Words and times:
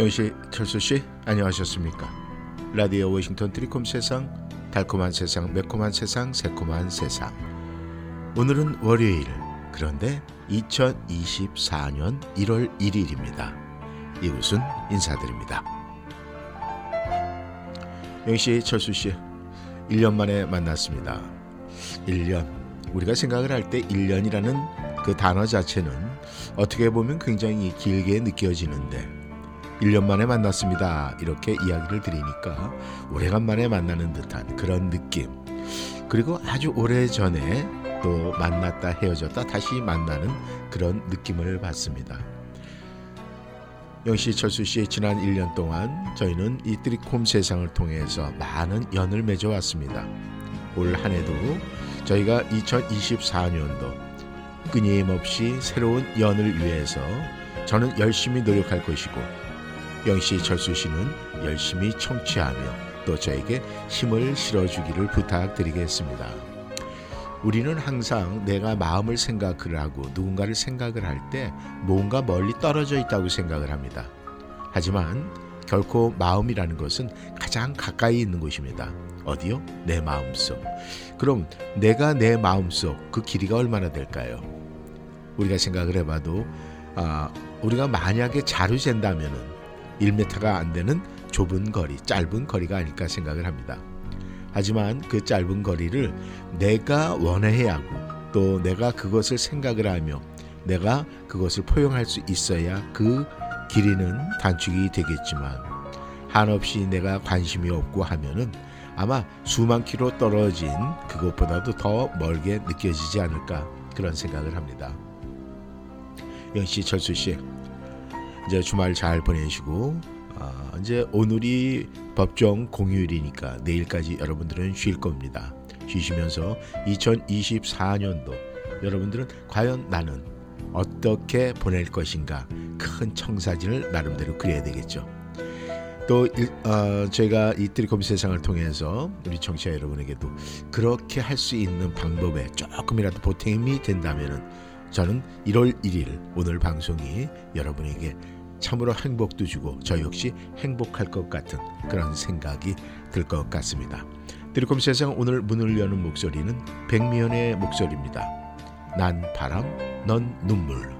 영씨, 0.00 0.32
철수 0.50 0.80
씨, 0.80 1.02
안녕하셨습니까? 1.26 2.08
라디오 2.72 3.12
워싱턴 3.12 3.52
트리콤 3.52 3.84
세상, 3.84 4.32
달콤한 4.70 5.12
세상, 5.12 5.52
매콤한 5.52 5.92
세상, 5.92 6.32
새콤한 6.32 6.88
세상. 6.88 7.30
오늘은 8.34 8.78
월요일. 8.80 9.26
그런데 9.70 10.22
2024년 10.48 12.18
1월 12.34 12.78
1일입니다. 12.78 13.54
이웃은 14.22 14.58
인사드립니다. 14.90 15.62
영씨, 18.26 18.62
철수 18.62 18.94
씨, 18.94 19.14
1년 19.90 20.14
만에 20.14 20.46
만났습니다. 20.46 21.20
1년. 22.06 22.48
우리가 22.94 23.14
생각을 23.14 23.52
할 23.52 23.68
때 23.68 23.82
1년이라는 23.82 25.04
그 25.04 25.14
단어 25.14 25.44
자체는 25.44 25.92
어떻게 26.56 26.88
보면 26.88 27.18
굉장히 27.18 27.76
길게 27.76 28.20
느껴지는데 28.20 29.19
1년 29.80 30.04
만에 30.04 30.26
만났습니다. 30.26 31.16
이렇게 31.20 31.52
이야기를 31.66 32.02
드리니까 32.02 32.72
오래간만에 33.12 33.68
만나는 33.68 34.12
듯한 34.12 34.56
그런 34.56 34.90
느낌. 34.90 35.30
그리고 36.08 36.40
아주 36.46 36.72
오래 36.76 37.06
전에 37.06 37.66
또 38.02 38.32
만났다 38.38 38.98
헤어졌다 39.00 39.46
다시 39.46 39.74
만나는 39.74 40.28
그런 40.70 41.02
느낌을 41.08 41.60
받습니다. 41.60 42.18
영시 44.06 44.34
철수 44.34 44.64
씨의 44.64 44.86
지난 44.86 45.16
1년 45.18 45.54
동안 45.54 46.14
저희는 46.16 46.60
이 46.64 46.76
트리콤 46.82 47.24
세상을 47.24 47.66
통해서 47.74 48.30
많은 48.38 48.84
연을 48.94 49.22
맺어왔습니다. 49.22 50.06
올 50.76 50.94
한 50.94 51.12
해도 51.12 51.32
저희가 52.04 52.42
2024년도 52.44 53.92
끊임없이 54.70 55.60
새로운 55.60 56.04
연을 56.18 56.58
위해서 56.58 57.00
저는 57.66 57.98
열심히 57.98 58.40
노력할 58.42 58.82
것이고 58.84 59.20
영시 60.06 60.42
철수 60.42 60.74
씨는 60.74 61.10
열심히 61.44 61.92
청취하며 61.98 62.58
또 63.04 63.18
저에게 63.18 63.62
힘을 63.88 64.34
실어주기를 64.34 65.08
부탁드리겠습니다. 65.08 66.26
우리는 67.42 67.78
항상 67.78 68.44
내가 68.44 68.76
마음을 68.76 69.16
생각을 69.16 69.78
하고 69.78 70.02
누군가를 70.14 70.54
생각을 70.54 71.04
할 71.06 71.20
때 71.30 71.52
뭔가 71.82 72.22
멀리 72.22 72.52
떨어져 72.60 72.98
있다고 72.98 73.28
생각을 73.28 73.70
합니다. 73.70 74.06
하지만 74.72 75.30
결코 75.66 76.14
마음이라는 76.18 76.76
것은 76.76 77.08
가장 77.40 77.72
가까이 77.74 78.20
있는 78.20 78.40
곳입니다. 78.40 78.92
어디요? 79.24 79.62
내 79.84 80.00
마음속. 80.00 80.62
그럼 81.18 81.46
내가 81.76 82.14
내 82.14 82.36
마음속 82.36 82.96
그 83.12 83.22
길이가 83.22 83.56
얼마나 83.56 83.90
될까요? 83.92 84.40
우리가 85.36 85.56
생각을 85.58 85.96
해봐도 85.96 86.44
아, 86.96 87.32
우리가 87.62 87.86
만약에 87.86 88.42
자루 88.44 88.78
잰다면은 88.78 89.59
1m가 90.00 90.44
안 90.56 90.72
되는 90.72 91.00
좁은 91.30 91.72
거리, 91.72 91.96
짧은 91.96 92.46
거리가 92.46 92.78
아닐까 92.78 93.06
생각을 93.06 93.46
합니다. 93.46 93.78
하지만 94.52 95.00
그 95.02 95.24
짧은 95.24 95.62
거리를 95.62 96.12
내가 96.58 97.14
원해야 97.14 97.76
하고 97.76 98.10
또 98.32 98.62
내가 98.62 98.90
그것을 98.90 99.38
생각을 99.38 99.86
하며 99.86 100.20
내가 100.64 101.04
그것을 101.28 101.64
포용할 101.64 102.04
수 102.04 102.20
있어야 102.28 102.82
그 102.92 103.24
길이는 103.70 104.18
단축이 104.40 104.90
되겠지만 104.92 105.58
한없이 106.28 106.86
내가 106.86 107.20
관심이 107.20 107.70
없고 107.70 108.02
하면은 108.02 108.52
아마 108.96 109.24
수만 109.44 109.84
킬로 109.84 110.16
떨어진 110.18 110.70
그것보다도 111.08 111.72
더 111.76 112.08
멀게 112.18 112.58
느껴지지 112.58 113.20
않을까 113.20 113.66
그런 113.96 114.14
생각을 114.14 114.54
합니다. 114.54 114.92
영씨 116.54 116.82
철수 116.82 117.14
씨 117.14 117.38
이제 118.46 118.60
주말 118.60 118.94
잘 118.94 119.22
보내시고 119.22 120.00
아, 120.36 120.72
이제 120.80 121.06
오늘이 121.12 121.86
법정 122.14 122.66
공휴일이니까 122.70 123.58
내일까지 123.64 124.18
여러분들은 124.20 124.74
쉴 124.74 124.96
겁니다. 124.98 125.54
쉬시면서 125.86 126.56
2024년도 126.86 128.32
여러분들은 128.82 129.28
과연 129.48 129.88
나는 129.90 130.24
어떻게 130.72 131.52
보낼 131.52 131.84
것인가 131.86 132.46
큰 132.78 133.14
청사진을 133.14 133.90
나름대로 133.92 134.38
그려야 134.38 134.62
되겠죠. 134.62 135.06
또 136.08 136.26
어, 136.64 137.08
저희가 137.10 137.54
이 137.56 137.68
트리콤 137.68 138.02
세상을 138.02 138.40
통해서 138.42 139.10
우리 139.26 139.38
청취자 139.38 139.72
여러분에게도 139.74 140.28
그렇게 140.72 141.20
할 141.20 141.36
수 141.36 141.54
있는 141.56 141.94
방법에 141.94 142.48
조금이라도 142.56 143.20
보탬이 143.20 143.82
된다면 143.82 144.44
저는 144.90 145.22
1월 145.46 145.80
1일 145.84 146.20
오늘 146.36 146.58
방송이 146.58 147.28
여러분에게 147.54 148.14
참으로 148.58 148.92
행복도 148.92 149.46
주고 149.46 149.78
저 149.82 149.98
역시 150.00 150.32
행복할 150.58 151.06
것 151.06 151.30
같은 151.30 151.58
그런 151.88 152.14
생각이 152.14 152.74
들 153.10 153.24
것 153.24 153.48
같습니다. 153.48 154.04
드리콤 154.52 154.80
세상 154.80 155.14
오늘 155.16 155.40
문을 155.40 155.78
여는 155.78 156.02
목소리는 156.02 156.58
백미연의 156.88 157.56
목소리입니다. 157.56 158.26
난 158.98 159.22
바람, 159.36 159.64
넌 160.06 160.36
눈물. 160.46 160.99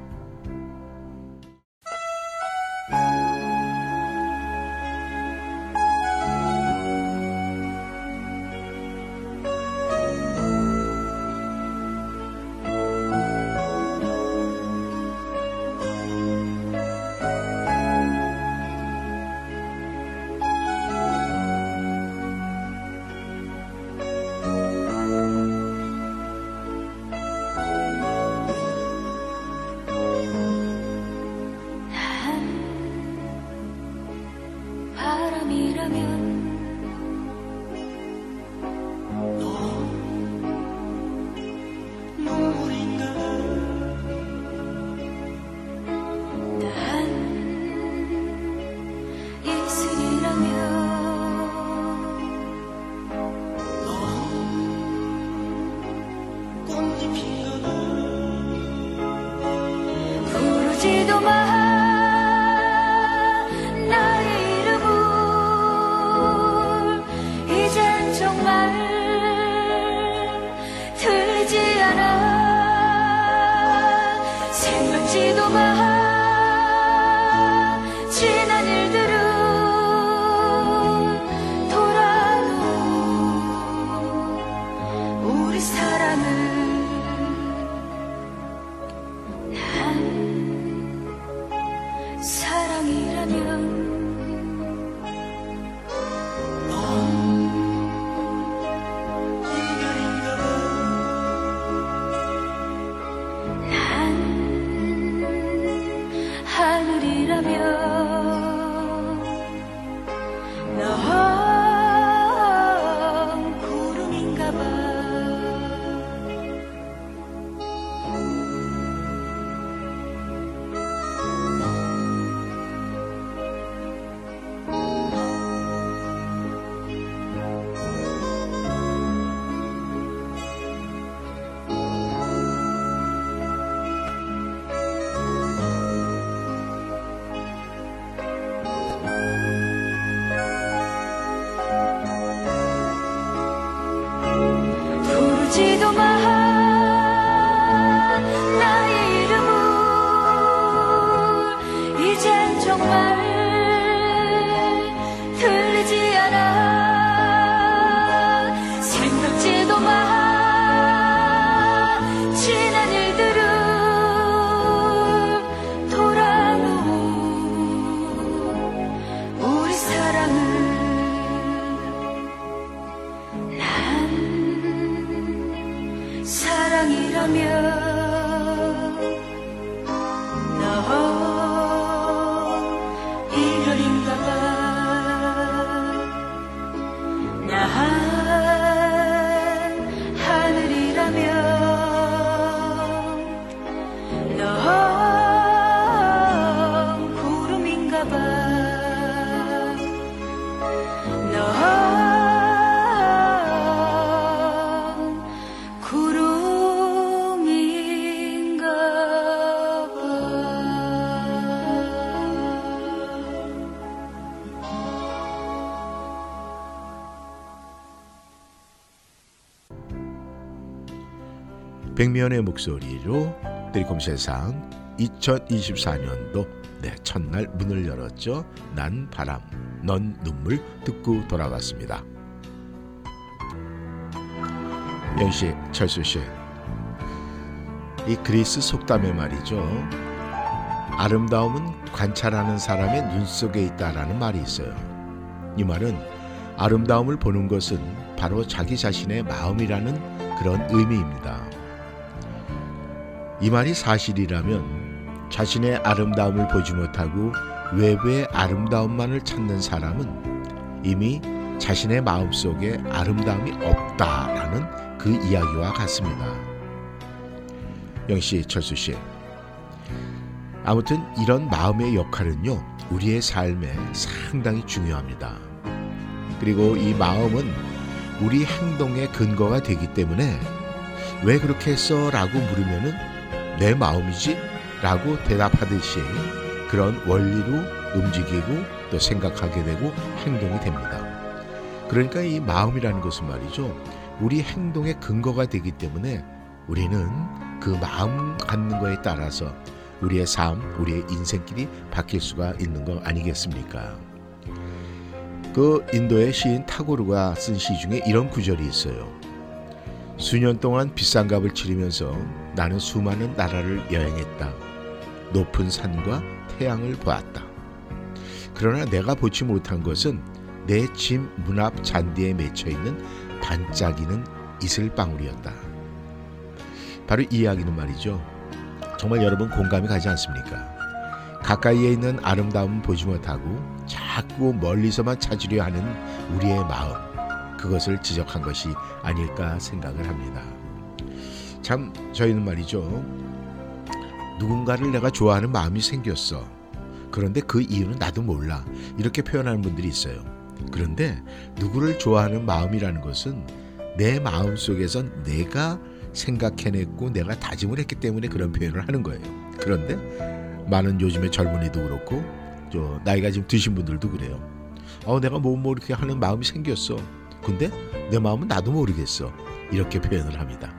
백미연의 221.96 222.42
목소리로 222.42 223.34
드리콤 223.72 224.00
세상 224.00 224.70
2024년도 224.98 226.46
네, 226.82 226.94
첫날 227.02 227.46
문을 227.54 227.86
열었죠. 227.86 228.44
난 228.74 229.08
바람, 229.10 229.40
넌 229.82 230.16
눈물 230.24 230.62
듣고 230.84 231.26
돌아왔습니다. 231.28 232.02
영씨, 235.20 235.54
철수 235.72 236.02
씨, 236.02 236.20
이 238.06 238.16
그리스 238.24 238.60
속담의 238.60 239.12
말이죠. 239.14 239.60
아름다움은 240.96 241.92
관찰하는 241.92 242.58
사람의 242.58 243.02
눈 243.14 243.26
속에 243.26 243.64
있다라는 243.66 244.18
말이 244.18 244.40
있어요. 244.40 244.74
이 245.56 245.64
말은 245.64 245.98
아름다움을 246.56 247.18
보는 247.18 247.48
것은 247.48 247.78
바로 248.16 248.46
자기 248.46 248.76
자신의 248.76 249.24
마음이라는 249.24 250.38
그런 250.38 250.66
의미입니다. 250.70 251.39
이 253.42 253.48
말이 253.48 253.72
사실이라면 253.72 255.28
자신의 255.30 255.76
아름다움을 255.76 256.48
보지 256.48 256.74
못하고 256.74 257.32
외부의 257.72 258.26
아름다움만을 258.32 259.22
찾는 259.22 259.62
사람은 259.62 260.82
이미 260.84 261.22
자신의 261.58 262.02
마음 262.02 262.30
속에 262.32 262.78
아름다움이 262.90 263.52
없다라는 263.64 264.98
그 264.98 265.10
이야기와 265.10 265.72
같습니다. 265.72 266.26
영씨, 268.10 268.44
철수 268.44 268.74
씨. 268.74 268.94
아무튼 270.64 271.02
이런 271.22 271.48
마음의 271.48 271.94
역할은요, 271.94 272.62
우리의 272.90 273.22
삶에 273.22 273.72
상당히 273.92 274.66
중요합니다. 274.66 275.38
그리고 276.40 276.76
이 276.76 276.92
마음은 276.92 277.50
우리 278.20 278.44
행동의 278.44 279.10
근거가 279.12 279.62
되기 279.62 279.86
때문에 279.94 280.38
왜 281.24 281.38
그렇게 281.38 281.72
했어? 281.72 282.10
라고 282.10 282.38
물으면은 282.38 283.09
내 283.60 283.74
마음이지? 283.74 284.38
라고 284.82 285.22
대답하듯이 285.24 286.00
그런 286.70 286.96
원리로 287.06 287.58
움직이고 287.94 288.46
또 288.90 288.98
생각하게 288.98 289.62
되고 289.62 289.92
행동이 290.24 290.58
됩니다. 290.60 291.06
그러니까 291.90 292.22
이 292.22 292.40
마음이라는 292.40 293.02
것은 293.02 293.28
말이죠. 293.28 293.76
우리 294.18 294.40
행동의 294.42 294.98
근거가 294.98 295.44
되기 295.44 295.72
때문에 295.72 296.24
우리는 296.68 297.06
그 297.60 297.76
마음 297.78 298.38
갖는 298.38 298.78
거에 298.80 298.96
따라서 299.02 299.54
우리의 300.00 300.26
삶, 300.26 300.58
우리의 300.80 301.04
인생길이 301.10 301.68
바뀔 301.90 302.22
수가 302.22 302.54
있는 302.58 302.86
거 302.86 302.98
아니겠습니까? 303.04 303.98
그 305.54 305.84
인도의 305.92 306.32
시인 306.32 306.64
타고르가 306.64 307.34
쓴 307.34 307.56
시 307.58 307.78
중에 307.78 308.00
이런 308.06 308.30
구절이 308.30 308.64
있어요. 308.66 309.19
수년 310.20 310.60
동안 310.60 310.94
비싼 310.94 311.26
값을 311.26 311.50
치르면서 311.54 312.14
나는 312.54 312.78
수많은 312.78 313.34
나라를 313.36 313.82
여행했다. 313.90 314.52
높은 315.32 315.70
산과 315.70 316.22
태양을 316.58 316.92
보았다. 316.96 317.42
그러나 318.54 318.84
내가 318.84 319.14
보지 319.14 319.44
못한 319.44 319.82
것은 319.82 320.20
내 320.66 320.86
집 320.92 321.20
문 321.46 321.58
앞 321.58 321.82
잔디에 321.82 322.34
맺혀 322.34 322.68
있는 322.70 323.02
반짝이는 323.40 324.24
이슬방울이었다. 324.62 325.52
바로 327.06 327.22
이 327.22 327.28
이야기는 327.30 327.74
말이죠. 327.74 328.22
정말 328.98 329.22
여러분 329.22 329.48
공감이 329.48 329.88
가지 329.88 330.08
않습니까? 330.10 330.68
가까이에 331.42 331.92
있는 331.92 332.18
아름다움은 332.22 332.82
보지 332.82 333.06
못하고 333.06 333.58
자꾸 333.86 334.52
멀리서만 334.52 335.18
찾으려 335.18 335.64
하는 335.64 335.82
우리의 336.36 336.58
마음. 336.66 337.09
그것을 337.60 338.00
지적한 338.00 338.40
것이 338.40 338.70
아닐까 339.02 339.58
생각을 339.58 340.08
합니다. 340.08 340.42
참 341.60 341.92
저희는 342.12 342.42
말이죠. 342.44 342.80
누군가를 344.38 344.90
내가 344.90 345.10
좋아하는 345.10 345.52
마음이 345.52 345.80
생겼어. 345.80 346.48
그런데 347.10 347.40
그 347.42 347.60
이유는 347.60 347.98
나도 347.98 348.22
몰라. 348.22 348.64
이렇게 348.96 349.20
표현하는 349.20 349.60
분들이 349.60 349.88
있어요. 349.88 350.24
그런데 350.72 351.22
누구를 351.56 351.98
좋아하는 351.98 352.46
마음이라는 352.46 353.02
것은 353.02 353.46
내 353.98 354.18
마음 354.18 354.56
속에선 354.56 355.24
내가 355.24 355.78
생각해냈고 356.14 357.12
내가 357.12 357.38
다짐을 357.38 357.78
했기 357.78 357.94
때문에 357.94 358.28
그런 358.28 358.52
표현을 358.52 358.80
하는 358.80 359.02
거예요. 359.02 359.22
그런데 359.60 359.96
많은 360.70 361.00
요즘의 361.00 361.30
젊은이도 361.30 361.82
그렇고 361.82 362.24
저 362.72 363.00
나이가 363.04 363.30
지금 363.30 363.46
드신 363.46 363.74
분들도 363.74 364.10
그래요. 364.10 364.40
어 365.04 365.20
내가 365.20 365.38
뭐뭐 365.38 365.72
이렇게 365.72 365.92
하는 365.92 366.18
마음이 366.18 366.44
생겼어. 366.44 367.19
근데 367.42 367.70
내 368.10 368.18
마음은 368.18 368.48
나도 368.48 368.72
모르겠어. 368.72 369.32
이렇게 369.70 370.00
표현을 370.00 370.38
합니다. 370.38 370.76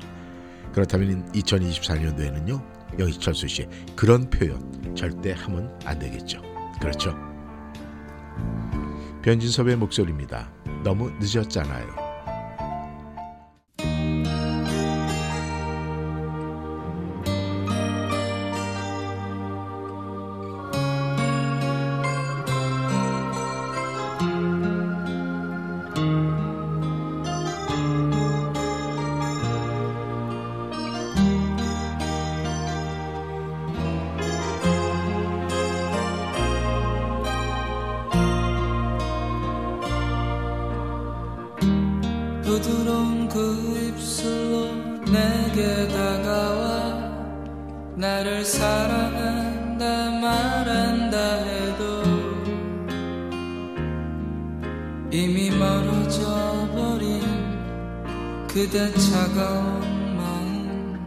그렇다면 0.74 1.32
2024년도에는요. 1.32 3.00
영희철수 3.00 3.48
씨 3.48 3.68
그런 3.96 4.30
표현 4.30 4.96
절대 4.96 5.34
하면 5.34 5.78
안 5.86 5.98
되겠죠. 6.00 6.42
그렇죠? 6.80 7.16
변진섭의 9.22 9.76
목소리입니다. 9.78 10.52
너무 10.84 11.12
늦었잖아요. 11.20 12.01
그 43.30 43.94
입술로 43.96 44.74
내게 45.06 45.88
다가와 45.88 47.12
나를 47.96 48.44
사랑한다 48.44 50.12
말한다 50.20 51.18
해도 51.18 52.04
이미 55.12 55.50
멀어져 55.50 56.68
버린 56.74 57.22
그대 58.48 58.92
차가운 58.94 60.16
마음 60.18 60.98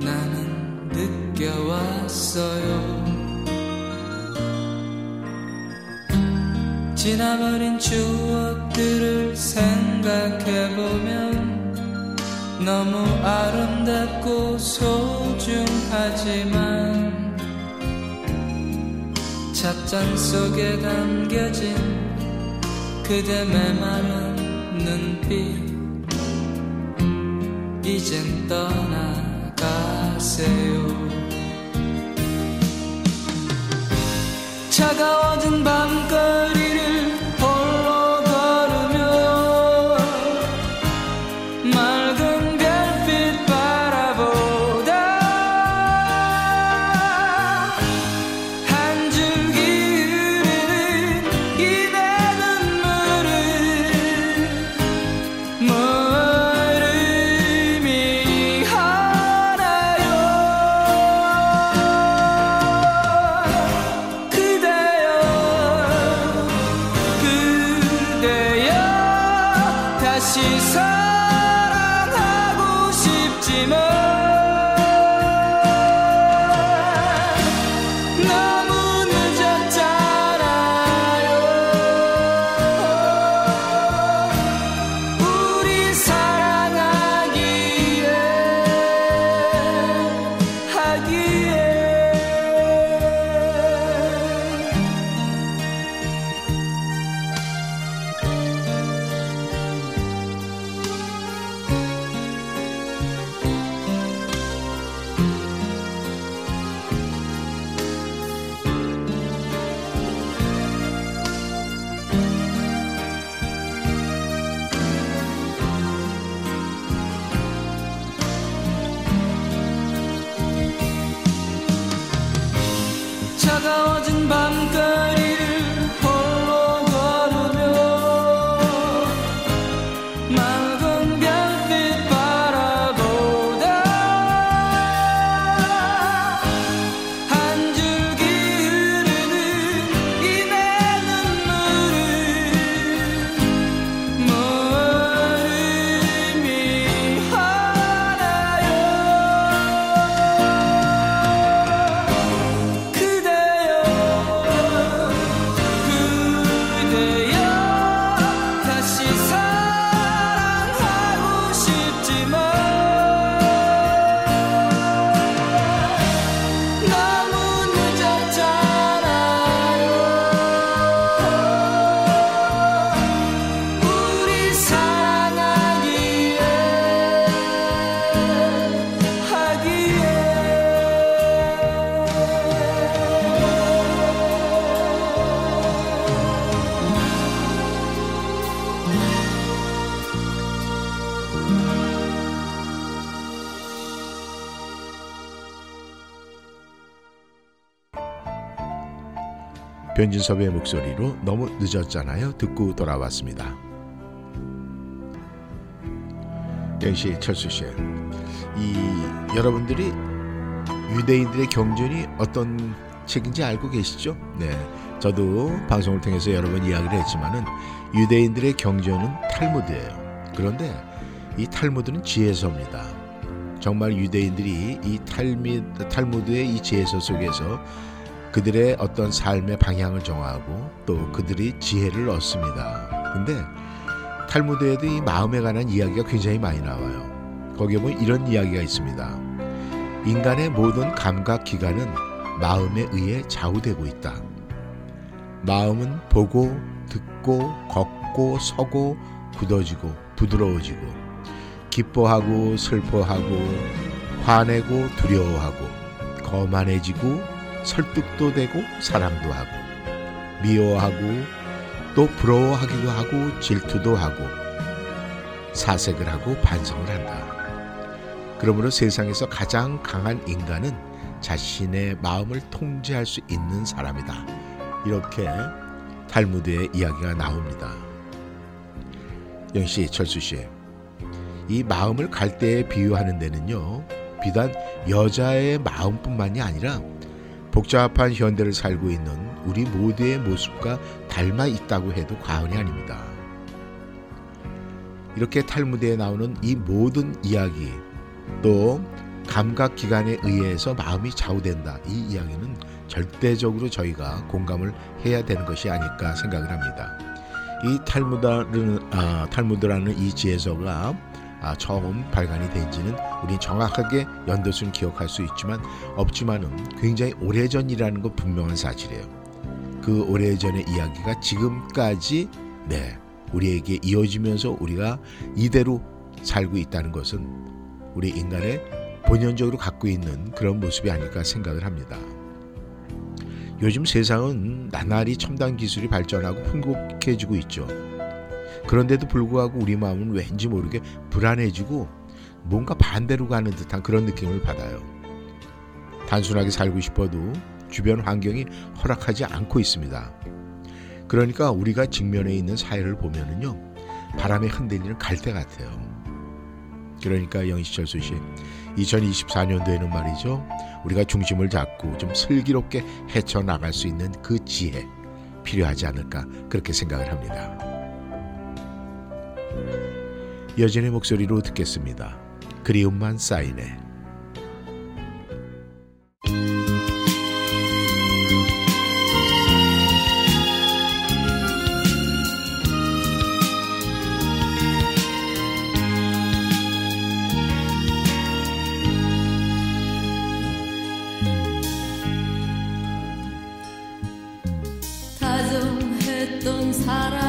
나는 0.00 0.88
느껴왔어요. 1.42 2.72
지나버린 6.94 7.78
추억들을 7.80 9.21
생각해보면 10.02 11.74
너무 12.64 12.98
아름답고 13.24 14.58
소중하지만 14.58 16.02
찻잔 19.52 20.16
속에 20.16 20.80
담겨진 20.80 21.76
그대 23.04 23.44
메마른 23.44 24.78
눈빛 24.78 25.70
이젠 27.84 28.48
떠나가세요. 28.48 29.62
차가워진 34.70 35.62
밤거리 35.62 36.61
변진섭의 199.96 200.48
목소리로 200.50 201.16
너무 201.22 201.50
늦었잖아요. 201.60 202.32
듣고 202.32 202.74
돌아왔습니다. 202.74 203.54
땡씨 206.80 207.20
철수 207.20 207.48
씨, 207.48 207.64
이 208.56 209.36
여러분들이 209.36 209.92
유대인들의 210.96 211.46
경전이 211.46 212.06
어떤 212.18 212.74
책인지 213.06 213.44
알고 213.44 213.70
계시죠? 213.70 214.16
네, 214.38 214.50
저도 214.98 215.52
방송을 215.68 216.00
통해서 216.00 216.32
여러 216.32 216.50
번 216.50 216.64
이야기를 216.64 216.98
했지만은 216.98 217.44
유대인들의 217.94 218.54
경전은 218.54 219.08
탈무드예요. 219.30 220.32
그런데 220.34 220.74
이 221.36 221.46
탈무드는 221.46 222.02
지혜서입니다. 222.02 222.84
정말 223.60 223.96
유대인들이 223.96 224.80
이 224.82 224.98
탈미, 225.08 225.62
탈무드의 225.88 226.48
이 226.48 226.60
지혜서 226.60 226.98
속에서 226.98 227.60
그들의 228.32 228.76
어떤 228.78 229.12
삶의 229.12 229.58
방향을 229.58 230.02
정하고 230.02 230.70
또 230.86 231.12
그들이 231.12 231.54
지혜를 231.60 232.08
얻습니다. 232.08 233.12
근데 233.12 233.36
탈무드에도 234.30 234.86
이 234.86 235.00
마음에 235.02 235.40
관한 235.40 235.68
이야기가 235.68 236.04
굉장히 236.08 236.38
많이 236.38 236.60
나와요. 236.62 237.10
거기에 237.58 237.78
보면 237.78 238.00
이런 238.00 238.26
이야기가 238.26 238.62
있습니다. 238.62 239.20
인간의 240.06 240.48
모든 240.50 240.94
감각 240.94 241.44
기관은 241.44 241.86
마음에 242.40 242.86
의해 242.92 243.22
좌우되고 243.28 243.84
있다. 243.84 244.14
마음은 245.42 246.00
보고 246.08 246.58
듣고 246.88 247.52
걷고 247.68 248.38
서고 248.38 248.96
굳어지고 249.36 249.94
부드러워지고 250.16 250.80
기뻐하고 251.68 252.56
슬퍼하고 252.56 253.38
화내고 254.24 254.88
두려워하고 254.96 255.66
거만해지고 256.24 257.31
설득도 257.64 258.32
되고 258.34 258.62
사랑도 258.80 259.32
하고 259.32 259.50
미워하고 260.42 260.96
또 261.94 262.06
부러워하기도 262.06 262.90
하고 262.90 263.40
질투도 263.40 263.96
하고 263.96 264.24
사색을 265.52 266.08
하고 266.08 266.34
반성을 266.36 266.88
한다. 266.88 267.32
그러므로 268.38 268.70
세상에서 268.70 269.28
가장 269.28 269.80
강한 269.82 270.20
인간은 270.26 270.72
자신의 271.20 271.98
마음을 272.02 272.40
통제할 272.50 273.06
수 273.06 273.20
있는 273.30 273.64
사람이다. 273.64 274.26
이렇게 274.84 275.28
탈무드의 276.10 276.70
이야기가 276.74 277.14
나옵니다. 277.14 277.72
영 279.54 279.64
씨, 279.66 279.86
철수 279.86 280.18
씨. 280.18 280.46
이 281.48 281.62
마음을 281.62 282.10
갈대에 282.10 282.66
비유하는 282.68 283.18
데는요. 283.18 283.86
비단 284.22 284.52
여자의 284.88 285.58
마음뿐만이 285.58 286.40
아니라 286.40 286.80
복잡한 287.52 288.12
현대를 288.12 288.52
살고 288.52 288.90
있는 288.90 289.12
우리 289.44 289.64
모두의 289.64 290.18
모습과 290.18 290.80
닮아 291.08 291.46
있다고 291.46 291.92
해도 291.92 292.18
과언이 292.18 292.56
아닙니다. 292.56 292.98
이렇게 295.14 295.44
탈무드에 295.44 295.96
나오는 295.96 296.34
이 296.42 296.56
모든 296.56 297.14
이야기 297.22 297.70
또 298.42 298.82
감각 299.28 299.76
기관에 299.76 300.16
의해서 300.22 300.74
마음이 300.74 301.10
좌우된다. 301.10 301.78
이 301.86 302.06
이야기는 302.08 302.56
절대적으로 302.88 303.68
저희가 303.68 304.26
공감을 304.28 304.72
해야 305.04 305.24
되는 305.24 305.44
것이 305.44 305.70
아닐까 305.70 306.14
생각을 306.14 306.50
합니다. 306.50 306.98
이 307.64 307.78
탈무드라는 307.84 308.80
아, 308.90 309.26
탈무드라는 309.30 309.96
이 309.98 310.10
지혜서가 310.12 311.11
아, 311.42 311.56
처음 311.56 312.08
발간이 312.12 312.48
된지는 312.50 312.94
우리 313.24 313.38
정확하게 313.38 314.06
연도수는 314.28 314.72
기억할 314.72 315.08
수 315.08 315.22
있지만 315.22 315.60
없지만은 315.96 316.78
굉장히 316.80 317.14
오래전이라는 317.20 318.00
것 318.00 318.14
분명한 318.14 318.54
사실이에요. 318.54 319.02
그 319.82 320.04
오래전의 320.04 320.66
이야기가 320.68 321.18
지금까지 321.20 322.28
네 322.68 322.96
우리에게 323.32 323.80
이어지면서 323.82 324.56
우리가 324.60 324.98
이대로 325.34 325.82
살고 326.22 326.56
있다는 326.58 326.92
것은 326.92 327.26
우리 327.94 328.10
인간의 328.10 328.62
본연적으로 329.04 329.58
갖고 329.58 329.88
있는 329.88 330.30
그런 330.30 330.60
모습이 330.60 330.90
아닐까 330.90 331.24
생각을 331.24 331.64
합니다. 331.64 331.98
요즘 333.60 333.84
세상은 333.84 334.68
나날이 334.70 335.16
첨단 335.16 335.56
기술이 335.56 335.88
발전하고 335.88 336.42
풍족해지고 336.44 337.34
있죠. 337.36 337.66
그런데도 338.66 339.08
불구하고 339.08 339.58
우리 339.60 339.76
마음은 339.76 340.12
왠지 340.12 340.48
모르게 340.48 340.80
불안해지고 341.10 341.88
뭔가 342.44 342.74
반대로 342.74 343.28
가는 343.28 343.50
듯한 343.50 343.82
그런 343.82 344.04
느낌을 344.06 344.42
받아요. 344.42 344.82
단순하게 346.08 346.50
살고 346.50 346.80
싶어도 346.80 347.32
주변 347.70 348.00
환경이 348.00 348.44
허락하지 348.82 349.24
않고 349.24 349.60
있습니다. 349.60 350.12
그러니까 351.08 351.50
우리가 351.50 351.86
직면해 351.86 352.34
있는 352.34 352.56
사회를 352.56 352.96
보면은요 352.96 353.56
바람에 354.18 354.46
흔들리는 354.48 354.98
갈대 354.98 355.32
같아요. 355.32 355.70
그러니까 357.02 357.48
영희철 357.48 357.86
수 357.86 357.98
씨 357.98 358.14
2024년도에는 358.76 359.88
말이죠 359.88 360.46
우리가 360.84 361.04
중심을 361.04 361.50
잡고 361.50 361.98
좀 361.98 362.14
슬기롭게 362.14 362.84
헤쳐나갈 363.10 363.72
수 363.72 363.88
있는 363.88 364.12
그 364.22 364.42
지혜 364.44 364.86
필요하지 365.44 365.86
않을까 365.86 366.24
그렇게 366.48 366.72
생각을 366.72 367.10
합니다. 367.10 367.71
여전의 370.58 370.90
목소리로 370.90 371.40
듣겠습니다. 371.42 372.18
그리움만 372.62 373.18
쌓이네. 373.18 373.82
사람 396.72 397.21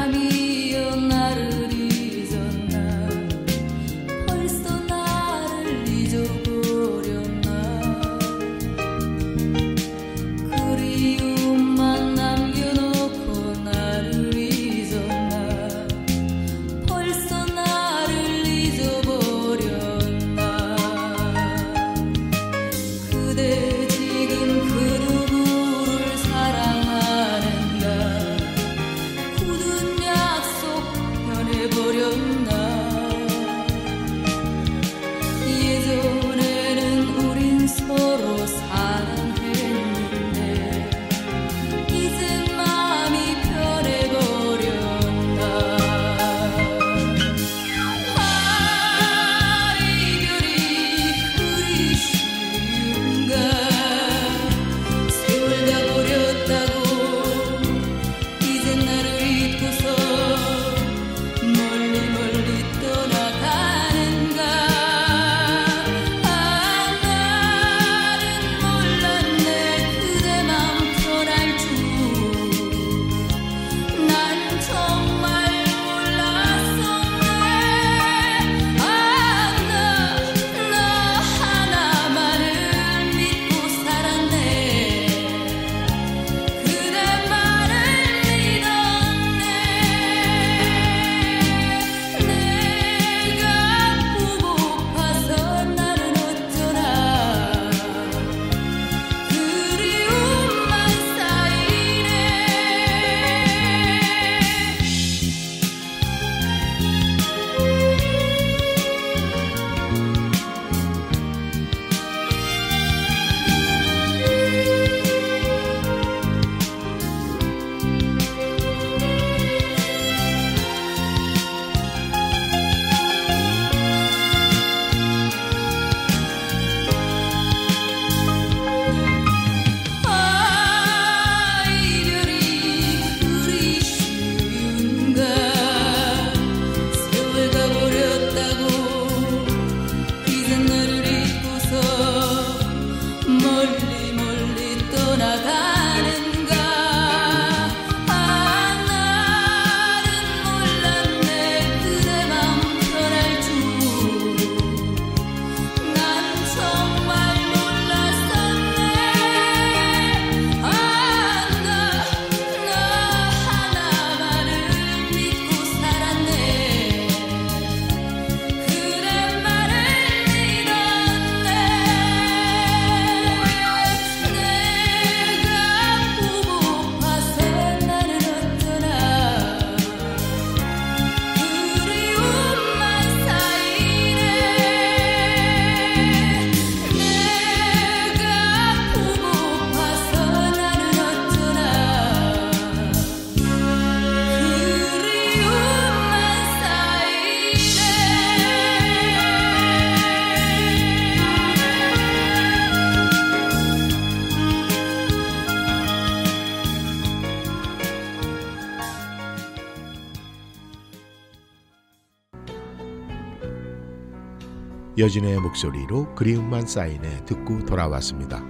여진의 214.96 215.40
목소리로 215.40 216.14
그리움만 216.14 216.66
쌓이네 216.66 217.24
듣고 217.24 217.64
돌아왔습니다. 217.64 218.42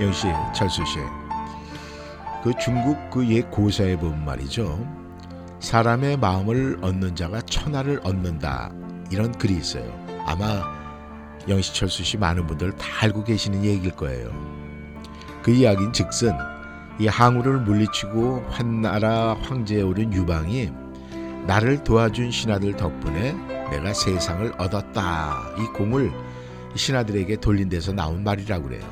영씨, 0.00 0.28
철수 0.54 0.84
씨, 0.86 0.98
그 2.42 2.52
중국 2.60 3.10
그 3.10 3.24
옛 3.24 3.50
고사에 3.50 3.96
보면 3.96 4.24
말이죠. 4.24 4.86
사람의 5.58 6.16
마음을 6.18 6.78
얻는 6.80 7.16
자가 7.16 7.42
천하를 7.42 8.00
얻는다 8.02 8.72
이런 9.10 9.32
글이 9.32 9.56
있어요. 9.56 9.92
아마 10.26 10.62
영시 11.48 11.74
철수 11.74 12.02
씨 12.04 12.16
많은 12.16 12.46
분들 12.46 12.72
다 12.76 12.86
알고 13.02 13.24
계시는 13.24 13.64
얘기일 13.64 13.94
거예요. 13.96 14.30
그 15.42 15.50
이야기는 15.50 15.92
즉슨 15.92 16.32
이 16.98 17.08
항우를 17.08 17.60
물리치고 17.60 18.46
환나라 18.48 19.34
황제에 19.42 19.82
오른 19.82 20.12
유방이 20.12 20.70
나를 21.46 21.82
도와준 21.82 22.30
신하들 22.30 22.76
덕분에 22.76 23.32
내가 23.70 23.92
세상을 23.92 24.54
얻었다. 24.58 25.42
이 25.58 25.64
공을 25.76 26.12
신하들에게 26.74 27.36
돌린 27.36 27.68
데서 27.68 27.92
나온 27.92 28.22
말이라고 28.22 28.64
그래요. 28.64 28.82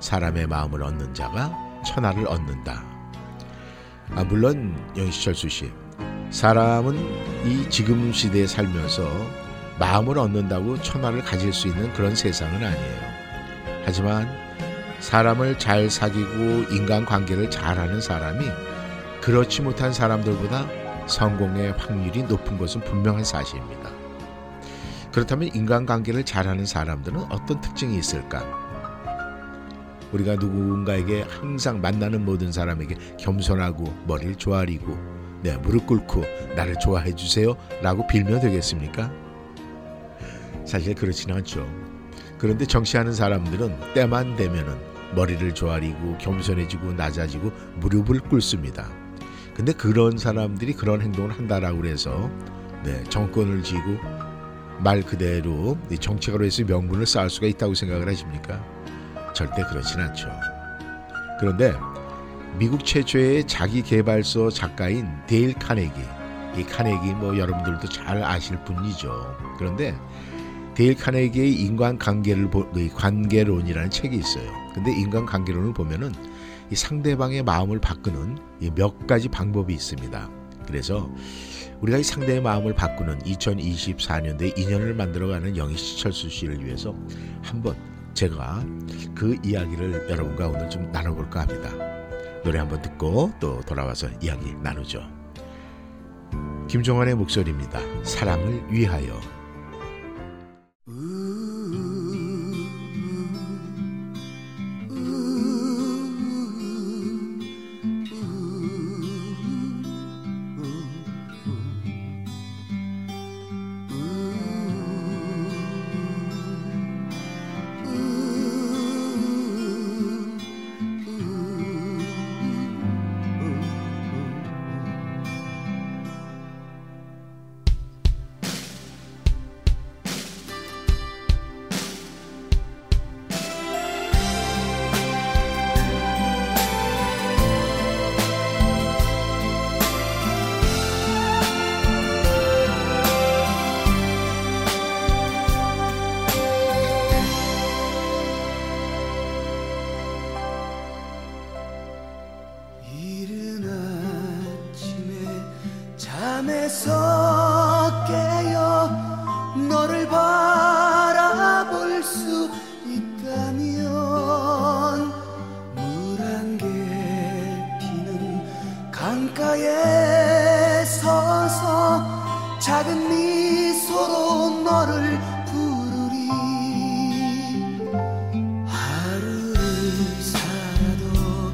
사람의 0.00 0.46
마음을 0.46 0.82
얻는 0.82 1.14
자가 1.14 1.52
천하를 1.86 2.26
얻는다. 2.26 2.84
아, 4.14 4.24
물론 4.24 4.76
영시철수 4.96 5.48
씨, 5.48 5.72
사람은 6.30 6.96
이 7.44 7.68
지금 7.70 8.12
시대에 8.12 8.46
살면서 8.46 9.10
마음을 9.78 10.18
얻는다고 10.18 10.80
천하를 10.82 11.22
가질 11.22 11.52
수 11.52 11.68
있는 11.68 11.92
그런 11.92 12.14
세상은 12.14 12.56
아니에요. 12.56 13.00
하지만 13.84 14.28
사람을 15.00 15.58
잘 15.58 15.90
사귀고 15.90 16.72
인간 16.72 17.04
관계를 17.04 17.50
잘하는 17.50 18.00
사람이 18.00 18.46
그렇지 19.20 19.62
못한 19.62 19.92
사람들보다 19.92 20.85
성공의 21.06 21.72
확률이 21.72 22.22
높은 22.22 22.58
것은 22.58 22.80
분명한 22.82 23.24
사실입니다. 23.24 23.90
그렇다면 25.12 25.50
인간관계를 25.54 26.24
잘하는 26.24 26.66
사람들은 26.66 27.18
어떤 27.30 27.60
특징이 27.60 27.96
있을까? 27.96 28.44
우리가 30.12 30.36
누군가에게 30.36 31.22
항상 31.22 31.80
만나는 31.80 32.24
모든 32.24 32.52
사람에게 32.52 32.96
겸손하고 33.18 33.84
머리를 34.06 34.36
조아리고 34.36 34.96
네, 35.42 35.56
무릎 35.56 35.86
꿇고 35.86 36.22
나를 36.54 36.78
좋아해 36.78 37.14
주세요 37.14 37.56
라고 37.82 38.06
빌면 38.06 38.40
되겠습니까? 38.40 39.10
사실 40.64 40.94
그렇지는 40.94 41.36
않죠. 41.36 41.66
그런데 42.38 42.66
정치하는 42.66 43.12
사람들은 43.12 43.94
때만 43.94 44.36
되면은 44.36 44.76
머리를 45.14 45.54
조아리고 45.54 46.18
겸손해지고 46.18 46.92
낮아지고 46.92 47.50
무릎을 47.76 48.20
꿇습니다. 48.20 49.05
근데 49.56 49.72
그런 49.72 50.18
사람들이 50.18 50.74
그런 50.74 51.00
행동을 51.00 51.32
한다라고 51.32 51.86
해서 51.86 52.30
네, 52.84 53.02
정권을 53.04 53.62
쥐고 53.62 53.96
말 54.80 55.00
그대로 55.00 55.78
정치가로 55.98 56.44
해서 56.44 56.62
명분을 56.64 57.06
쌓을 57.06 57.30
수가 57.30 57.46
있다고 57.46 57.72
생각을 57.72 58.06
하십니까? 58.06 58.62
절대 59.34 59.62
그렇진 59.62 60.00
않죠. 60.00 60.28
그런데 61.40 61.72
미국 62.58 62.84
최초의 62.84 63.46
자기 63.46 63.80
개발서 63.80 64.50
작가인 64.50 65.08
데일 65.26 65.54
카네기, 65.54 66.02
이 66.58 66.62
카네기 66.62 67.14
뭐 67.14 67.38
여러분들도 67.38 67.88
잘 67.88 68.22
아실 68.22 68.62
분이죠. 68.62 69.38
그런데 69.56 69.96
데일 70.74 70.96
카네기의 70.96 71.54
인간관계를 71.62 72.50
관계론이라는 72.94 73.88
책이 73.88 74.16
있어요. 74.18 74.52
근데 74.74 74.92
인간관계론을 74.92 75.72
보면은 75.72 76.12
이 76.70 76.74
상대방의 76.74 77.42
마음을 77.42 77.80
바꾸는 77.80 78.38
몇 78.74 79.06
가지 79.06 79.28
방법이 79.28 79.72
있습니다. 79.74 80.30
그래서 80.66 81.10
우리가 81.80 81.98
이 81.98 82.02
상대의 82.02 82.40
마음을 82.40 82.74
바꾸는 82.74 83.20
2024년도에 83.20 84.58
인연을 84.58 84.94
만들어가는 84.94 85.56
영희 85.56 85.76
시철수 85.76 86.28
씨를 86.28 86.64
위해서 86.64 86.94
한번 87.42 87.76
제가 88.14 88.64
그 89.14 89.36
이야기를 89.44 90.08
여러분과 90.10 90.48
오늘 90.48 90.70
좀 90.70 90.90
나눠볼까 90.90 91.42
합니다. 91.42 91.70
노래 92.42 92.58
한번 92.58 92.80
듣고 92.80 93.32
또 93.38 93.60
돌아와서 93.60 94.08
이야기 94.22 94.54
나누죠. 94.62 95.02
김종환의 96.68 97.14
목소리입니다. 97.14 97.80
사랑을 98.04 98.62
위하여. 98.72 99.35
있다면 162.86 163.82
물 165.74 166.20
한 166.20 166.58
개 166.58 166.64
피는 167.80 168.90
강가에 168.90 170.84
서서 170.84 172.58
작은 172.60 173.08
미소로 173.08 174.62
너를 174.62 175.18
부르리. 175.46 176.28
하루를 178.66 179.58
살아도 180.20 181.52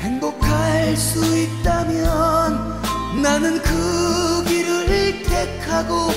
행복할 0.00 0.96
수 0.96 1.18
있다면 1.24 2.80
나는 3.22 3.60
그 3.62 4.44
길을 4.46 5.22
택하고 5.24 6.10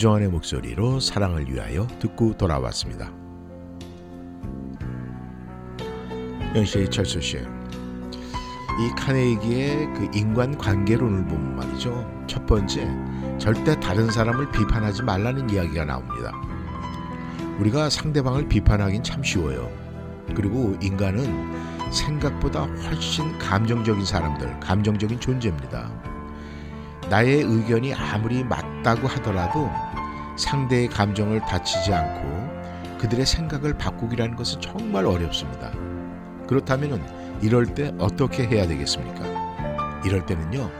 김종환의 0.00 0.28
목소리로 0.28 0.98
사랑을 0.98 1.52
위하여 1.52 1.86
듣고 1.98 2.34
돌아왔습니다. 2.34 3.12
영시 6.56 6.88
철수 6.88 7.20
씨, 7.20 7.36
이 7.36 8.90
카네기의 8.96 9.92
그 9.92 10.10
인간 10.14 10.56
관계론을 10.56 11.26
보면 11.26 11.54
말이죠. 11.54 12.24
첫 12.26 12.46
번째, 12.46 12.88
절대 13.38 13.78
다른 13.78 14.10
사람을 14.10 14.50
비판하지 14.50 15.02
말라는 15.02 15.50
이야기가 15.50 15.84
나옵니다. 15.84 16.32
우리가 17.58 17.90
상대방을 17.90 18.48
비판하긴 18.48 19.02
참 19.02 19.22
쉬워요. 19.22 19.70
그리고 20.34 20.78
인간은 20.80 21.92
생각보다 21.92 22.62
훨씬 22.62 23.36
감정적인 23.36 24.06
사람들, 24.06 24.60
감정적인 24.60 25.20
존재입니다. 25.20 26.09
나의 27.10 27.42
의견이 27.42 27.92
아무리 27.92 28.44
맞다고 28.44 29.08
하더라도 29.08 29.68
상대의 30.36 30.88
감정을 30.88 31.40
다치지 31.40 31.92
않고 31.92 32.98
그들의 32.98 33.26
생각을 33.26 33.76
바꾸기라는 33.76 34.36
것은 34.36 34.60
정말 34.60 35.04
어렵습니다. 35.04 35.72
그렇다면 36.46 37.04
이럴 37.42 37.66
때 37.66 37.92
어떻게 37.98 38.46
해야 38.46 38.64
되겠습니까? 38.68 39.24
이럴 40.04 40.24
때는요, 40.24 40.70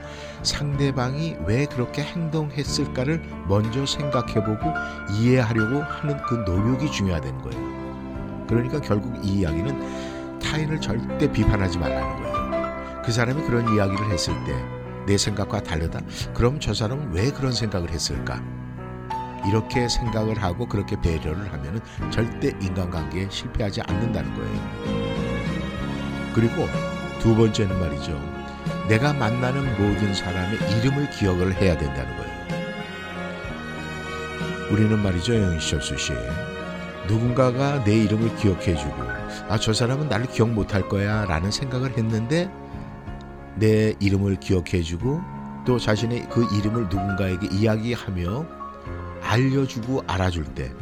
상대방이 0.45 1.37
왜 1.47 1.67
그렇게 1.67 2.03
행동했을까를 2.03 3.21
먼저 3.49 3.85
생각해보고 3.85 4.73
이해하려고 5.11 5.83
하는 5.83 6.17
그 6.29 6.35
노력이 6.47 6.93
중요하다는 6.93 7.43
거예요. 7.43 8.47
그러니까 8.49 8.81
결국 8.81 9.19
이 9.25 9.41
이야기는 9.41 10.39
타인을 10.39 10.81
절대 10.81 11.31
비판하지 11.31 11.79
말라는 11.79 12.23
거예요. 12.23 13.03
그 13.05 13.11
사람이 13.11 13.43
그런 13.43 13.75
이야기를 13.75 14.11
했을 14.11 14.33
때 14.45 14.80
내 15.11 15.19
생각과 15.19 15.65
다르다? 15.65 16.01
그럼 16.33 16.61
저 16.61 16.73
사람은 16.73 17.13
왜 17.13 17.33
그런 17.33 17.53
생각을 17.53 17.91
했을까? 17.91 18.41
이렇게 19.49 19.89
생각을 19.89 20.41
하고 20.41 20.69
그렇게 20.69 20.95
배려를 21.01 21.53
하면 21.53 21.81
절대 22.13 22.55
인간관계에 22.63 23.27
실패하지 23.29 23.81
않는다는 23.89 24.33
거예요. 24.37 24.61
그리고 26.33 26.69
두 27.19 27.35
번째는 27.35 27.81
말이죠. 27.81 28.17
내가 28.89 29.13
만나는 29.13 29.65
모든 29.73 30.15
사람의 30.15 30.59
이름을 30.79 31.11
기억을 31.11 31.61
해야 31.61 31.77
된다는 31.77 32.17
거예요. 32.17 32.31
우리는 34.71 34.97
말이죠, 34.97 35.35
영희철수 35.35 35.99
씨. 35.99 36.13
누군가가 37.09 37.83
내 37.83 37.97
이름을 37.97 38.37
기억해주고, 38.37 38.95
아, 39.49 39.59
저 39.59 39.73
사람은 39.73 40.09
나를 40.09 40.27
기억 40.27 40.51
못할 40.51 40.89
거야 40.89 41.25
라는 41.25 41.51
생각을 41.51 41.99
했는데, 41.99 42.49
내 43.57 43.95
이름을 44.01 44.37
기억해주고, 44.37 45.21
또 45.67 45.79
자신의 45.79 46.29
그 46.31 46.47
이름을 46.57 46.85
누군가에게 46.85 47.49
이야기하며 47.53 48.47
알려주고 49.23 50.05
알아줄 50.07 50.45
때, 50.55 50.73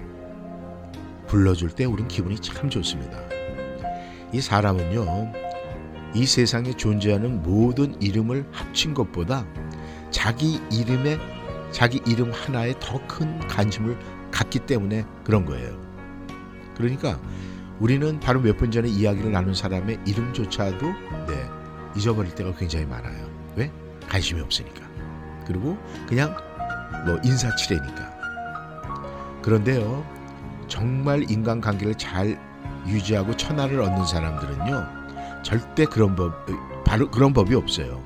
불러줄 1.26 1.70
때 1.70 1.84
우린 1.84 2.08
기분이 2.08 2.38
참 2.38 2.70
좋습니다. 2.70 3.18
이 4.32 4.40
사람은요, 4.40 5.32
이 6.14 6.26
세상에 6.26 6.72
존재하는 6.72 7.42
모든 7.42 8.00
이름을 8.00 8.46
합친 8.52 8.94
것보다 8.94 9.46
자기 10.10 10.60
이름에 10.72 11.18
자기 11.70 12.00
이름 12.06 12.32
하나에 12.32 12.74
더 12.80 12.98
큰 13.06 13.38
관심을 13.48 13.98
갖기 14.30 14.60
때문에 14.60 15.04
그런 15.24 15.44
거예요. 15.44 15.78
그러니까 16.76 17.20
우리는 17.78 18.20
바로 18.20 18.40
몇 18.40 18.56
분 18.56 18.70
전에 18.70 18.88
이야기를 18.88 19.32
나눈 19.32 19.54
사람의 19.54 19.98
이름조차도 20.06 20.86
네, 20.86 21.50
잊어버릴 21.98 22.34
때가 22.34 22.54
굉장히 22.54 22.86
많아요. 22.86 23.28
왜? 23.56 23.70
관심이 24.08 24.40
없으니까. 24.40 24.86
그리고 25.46 25.76
그냥 26.06 26.36
뭐 27.04 27.18
인사치레니까. 27.24 28.18
그런데요, 29.42 30.06
정말 30.68 31.28
인간관계를 31.28 31.96
잘 31.96 32.38
유지하고 32.86 33.36
천하를 33.36 33.80
얻는 33.80 34.06
사람들은요, 34.06 35.42
절대 35.42 35.84
그런 35.84 36.14
법 36.14 36.32
바로 36.84 37.10
그런 37.10 37.32
법이 37.32 37.54
없어요. 37.54 38.02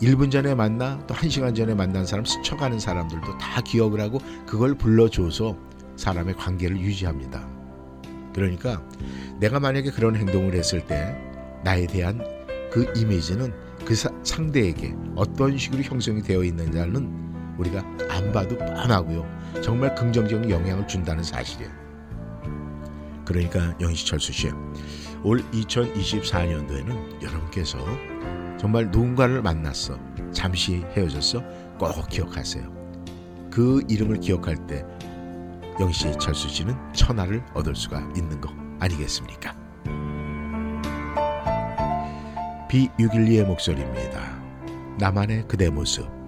1분 0.00 0.30
전에 0.30 0.54
만나 0.54 0.98
또 1.06 1.14
1시간 1.14 1.54
전에 1.54 1.74
만난 1.74 2.04
사람 2.04 2.24
스쳐가는 2.24 2.78
사람들도 2.78 3.38
다 3.38 3.60
기억을 3.62 4.00
하고 4.00 4.18
그걸 4.46 4.74
불러줘서 4.74 5.56
사람의 5.96 6.34
관계를 6.36 6.78
유지합니다. 6.78 7.46
그러니까 8.34 8.82
내가 9.40 9.58
만약에 9.58 9.90
그런 9.90 10.16
행동을 10.16 10.54
했을 10.54 10.86
때 10.86 11.16
나에 11.64 11.86
대한 11.86 12.35
그 12.76 12.92
이미지는 12.94 13.54
그 13.86 13.94
사, 13.94 14.10
상대에게 14.22 14.94
어떤 15.14 15.56
식으로 15.56 15.82
형성이 15.82 16.20
되어 16.20 16.44
있는지는 16.44 17.56
우리가 17.56 17.82
안 18.10 18.30
봐도 18.32 18.54
뻔하고요. 18.58 19.26
정말 19.62 19.94
긍정적인 19.94 20.50
영향을 20.50 20.86
준다는 20.86 21.24
사실이에요. 21.24 21.70
그러니까 23.24 23.74
영희철수 23.80 24.30
씨, 24.30 24.50
올 25.22 25.42
2024년도에는 25.52 27.22
여러분께서 27.22 27.78
정말 28.58 28.90
누군가를 28.90 29.40
만났어. 29.40 29.98
잠시 30.30 30.84
헤어졌어. 30.94 31.42
꼭 31.78 32.06
기억하세요. 32.10 32.76
그 33.50 33.82
이름을 33.88 34.20
기억할 34.20 34.66
때 34.66 34.84
영시 35.80 36.12
철수 36.20 36.46
씨는 36.50 36.76
천하를 36.92 37.42
얻을 37.54 37.74
수가 37.74 38.00
있는 38.14 38.38
거 38.38 38.54
아니겠습니까? 38.80 39.65
B612의 42.68 43.44
목소리입니다. 43.44 44.40
나만의 44.98 45.44
그대 45.46 45.70
모습. 45.70 46.25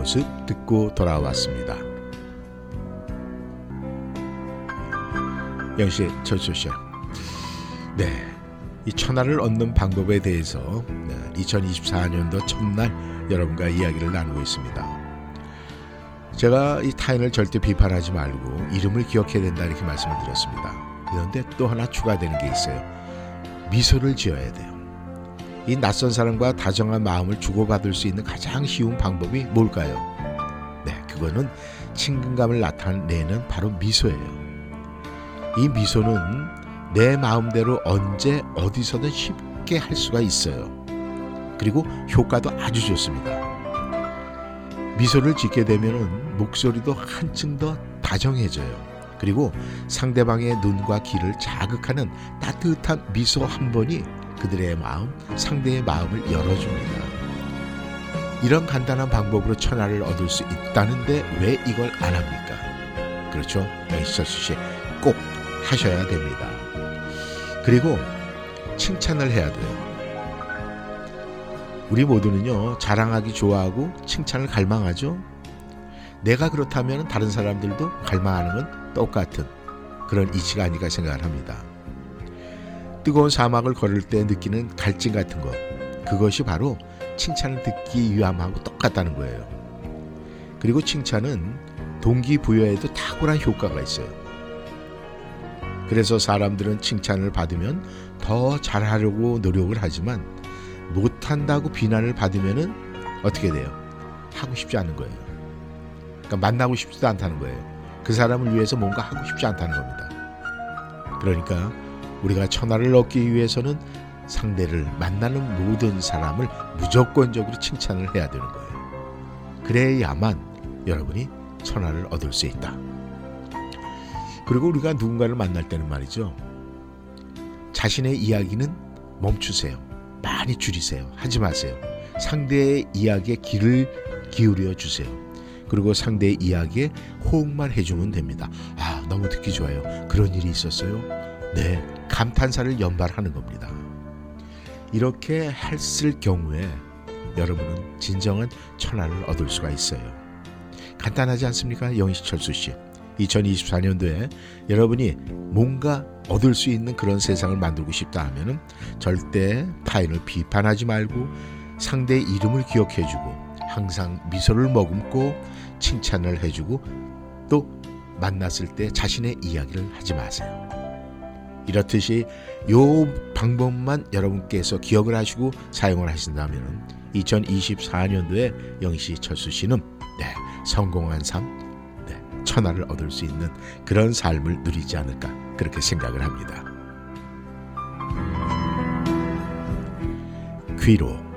모습 0.00 0.24
듣고 0.46 0.94
돌아왔습니다. 0.94 1.76
영시 5.78 6.08
철수씨. 6.24 6.70
네. 7.98 8.26
이 8.86 8.92
천하를 8.94 9.40
얻는 9.42 9.74
방법에 9.74 10.18
대해서 10.20 10.82
2024년도 11.34 12.46
첫날 12.46 12.90
여러분과 13.30 13.68
이야기를 13.68 14.10
나누고 14.10 14.40
있습니다. 14.40 15.00
제가 16.34 16.80
이 16.80 16.92
타인을 16.92 17.30
절대 17.30 17.58
비판하지 17.58 18.12
말고 18.12 18.68
이름을 18.72 19.06
기억해야 19.06 19.42
된다 19.42 19.66
이렇게 19.66 19.82
말씀을 19.82 20.16
드렸습니다. 20.22 20.72
그런데 21.10 21.42
또 21.58 21.68
하나 21.68 21.84
추가되는 21.84 22.38
게 22.38 22.46
있어요. 22.46 22.82
미소를 23.70 24.16
지어야 24.16 24.50
돼요. 24.50 24.79
이 25.70 25.76
낯선 25.76 26.10
사람과 26.10 26.56
다정한 26.56 27.04
마음을 27.04 27.38
주고받을 27.38 27.94
수 27.94 28.08
있는 28.08 28.24
가장 28.24 28.66
쉬운 28.66 28.98
방법이 28.98 29.44
뭘까요? 29.44 29.94
네, 30.84 31.00
그거는 31.08 31.48
친근감을 31.94 32.58
나타내는 32.58 33.46
바로 33.46 33.70
미소예요. 33.70 34.18
이 35.58 35.68
미소는 35.68 36.16
내 36.92 37.16
마음대로 37.16 37.80
언제 37.84 38.42
어디서든 38.56 39.10
쉽게 39.10 39.78
할 39.78 39.94
수가 39.94 40.18
있어요. 40.18 40.68
그리고 41.56 41.82
효과도 42.16 42.50
아주 42.58 42.84
좋습니다. 42.84 43.30
미소를 44.98 45.36
짓게 45.36 45.64
되면 45.64 46.36
목소리도 46.36 46.94
한층 46.94 47.56
더 47.56 47.78
다정해져요. 48.02 48.90
그리고 49.20 49.52
상대방의 49.86 50.56
눈과 50.62 51.04
귀를 51.04 51.32
자극하는 51.38 52.10
따뜻한 52.40 53.12
미소 53.12 53.44
한 53.44 53.70
번이 53.70 54.02
그들의 54.40 54.76
마음, 54.76 55.12
상대의 55.36 55.82
마음을 55.82 56.32
열어줍니다. 56.32 57.20
이런 58.42 58.66
간단한 58.66 59.10
방법으로 59.10 59.54
천하를 59.54 60.02
얻을 60.02 60.28
수 60.28 60.42
있다는데 60.44 61.38
왜 61.40 61.62
이걸 61.66 61.92
안 62.00 62.14
합니까? 62.14 63.30
그렇죠? 63.30 63.60
영희철수 63.90 64.24
씨, 64.24 64.54
꼭 65.02 65.14
하셔야 65.64 66.06
됩니다. 66.06 66.48
그리고 67.64 67.98
칭찬을 68.76 69.30
해야 69.30 69.52
돼요. 69.52 69.90
우리 71.90 72.04
모두는요, 72.04 72.78
자랑하기 72.78 73.34
좋아하고 73.34 73.92
칭찬을 74.06 74.46
갈망하죠? 74.46 75.18
내가 76.22 76.48
그렇다면 76.48 77.08
다른 77.08 77.30
사람들도 77.30 77.90
갈망하는 78.04 78.54
건 78.54 78.94
똑같은 78.94 79.44
그런 80.08 80.32
이치가 80.34 80.64
아닐까 80.64 80.88
생각을 80.88 81.22
합니다. 81.24 81.69
뜨거운 83.02 83.30
사막을 83.30 83.74
걸을 83.74 84.02
때 84.02 84.24
느끼는 84.24 84.76
갈증 84.76 85.12
같은 85.12 85.40
것, 85.40 85.52
그것이 86.06 86.42
바로 86.42 86.76
칭찬을 87.16 87.62
듣기 87.62 88.16
위함하고 88.16 88.62
똑같다는 88.62 89.14
거예요. 89.14 89.48
그리고 90.58 90.80
칭찬은 90.80 92.00
동기부여에도 92.00 92.92
탁월한 92.92 93.40
효과가 93.40 93.80
있어요. 93.80 94.08
그래서 95.88 96.18
사람들은 96.18 96.80
칭찬을 96.80 97.32
받으면 97.32 97.84
더 98.20 98.60
잘하려고 98.60 99.38
노력을 99.40 99.76
하지만 99.78 100.24
못한다고 100.92 101.70
비난을 101.70 102.14
받으면 102.14 103.20
어떻게 103.22 103.50
돼요? 103.50 103.70
하고 104.34 104.54
싶지 104.54 104.76
않은 104.76 104.94
거예요. 104.96 105.12
그러니까 106.18 106.36
만나고 106.36 106.74
싶지도 106.74 107.08
않다는 107.08 107.38
거예요. 107.40 108.00
그 108.04 108.12
사람을 108.12 108.54
위해서 108.54 108.76
뭔가 108.76 109.02
하고 109.02 109.24
싶지 109.26 109.44
않다는 109.46 109.76
겁니다. 109.76 110.08
그러니까 111.20 111.72
우리가 112.22 112.46
천하를 112.48 112.94
얻기 112.94 113.32
위해서는 113.32 113.78
상대를 114.26 114.84
만나는 114.98 115.66
모든 115.66 116.00
사람을 116.00 116.48
무조건적으로 116.78 117.58
칭찬을 117.58 118.14
해야 118.14 118.30
되는 118.30 118.46
거예요. 118.46 118.70
그래야만 119.64 120.84
여러분이 120.86 121.28
천하를 121.62 122.06
얻을 122.10 122.32
수 122.32 122.46
있다. 122.46 122.74
그리고 124.46 124.68
우리가 124.68 124.94
누군가를 124.94 125.34
만날 125.34 125.68
때는 125.68 125.88
말이죠. 125.88 126.34
자신의 127.72 128.18
이야기는 128.18 128.74
멈추세요. 129.20 129.78
많이 130.22 130.56
줄이세요. 130.56 131.10
하지 131.16 131.38
마세요. 131.38 131.76
상대의 132.20 132.86
이야기에 132.94 133.36
귀를 133.36 133.88
기울여 134.30 134.74
주세요. 134.74 135.08
그리고 135.68 135.94
상대의 135.94 136.36
이야기에 136.40 136.90
호응만 137.24 137.70
해주면 137.70 138.10
됩니다. 138.10 138.50
아, 138.76 139.04
너무 139.08 139.28
듣기 139.28 139.52
좋아요. 139.52 139.82
그런 140.08 140.34
일이 140.34 140.50
있었어요? 140.50 141.00
네, 141.54 141.82
감탄사를 142.10 142.78
연발하는 142.80 143.32
겁니다. 143.32 143.70
이렇게 144.92 145.50
했을 145.50 146.18
경우에 146.20 146.68
여러분은 147.38 147.98
진정한 148.00 148.50
천하를 148.76 149.24
얻을 149.24 149.48
수가 149.48 149.70
있어요. 149.70 150.00
간단하지 150.98 151.46
않습니까? 151.46 151.96
영희철수 151.96 152.52
씨. 152.52 152.74
2024년도에 153.18 154.30
여러분이 154.68 155.12
뭔가 155.52 156.04
얻을 156.28 156.54
수 156.54 156.70
있는 156.70 156.96
그런 156.96 157.18
세상을 157.18 157.56
만들고 157.56 157.92
싶다 157.92 158.26
하면은 158.26 158.58
절대 158.98 159.66
타인을 159.84 160.24
비판하지 160.24 160.86
말고 160.86 161.28
상대의 161.78 162.22
이름을 162.22 162.64
기억해주고 162.66 163.56
항상 163.68 164.20
미소를 164.30 164.68
머금고 164.70 165.34
칭찬을 165.78 166.42
해주고 166.42 166.82
또 167.48 167.68
만났을 168.20 168.74
때 168.74 168.90
자신의 168.90 169.36
이야기를 169.42 169.94
하지 169.94 170.14
마세요. 170.14 170.89
이렇듯이 171.66 172.26
요 172.70 173.06
방법만 173.34 174.06
여러분께서 174.12 174.78
기억을 174.78 175.14
하시고 175.14 175.50
사용을 175.70 176.08
하신다면 176.08 176.86
2024년도에 177.14 178.82
영시 178.82 179.14
철수 179.14 179.50
씨는 179.50 179.78
네, 180.18 180.34
성공한 180.66 181.22
삶, 181.22 181.44
네, 182.06 182.20
천하를 182.44 182.84
얻을 182.90 183.10
수 183.10 183.24
있는 183.24 183.48
그런 183.84 184.12
삶을 184.12 184.62
누리지 184.62 184.96
않을까 184.96 185.30
그렇게 185.56 185.80
생각을 185.80 186.22
합니다. 186.22 186.64
귀로 190.80 191.29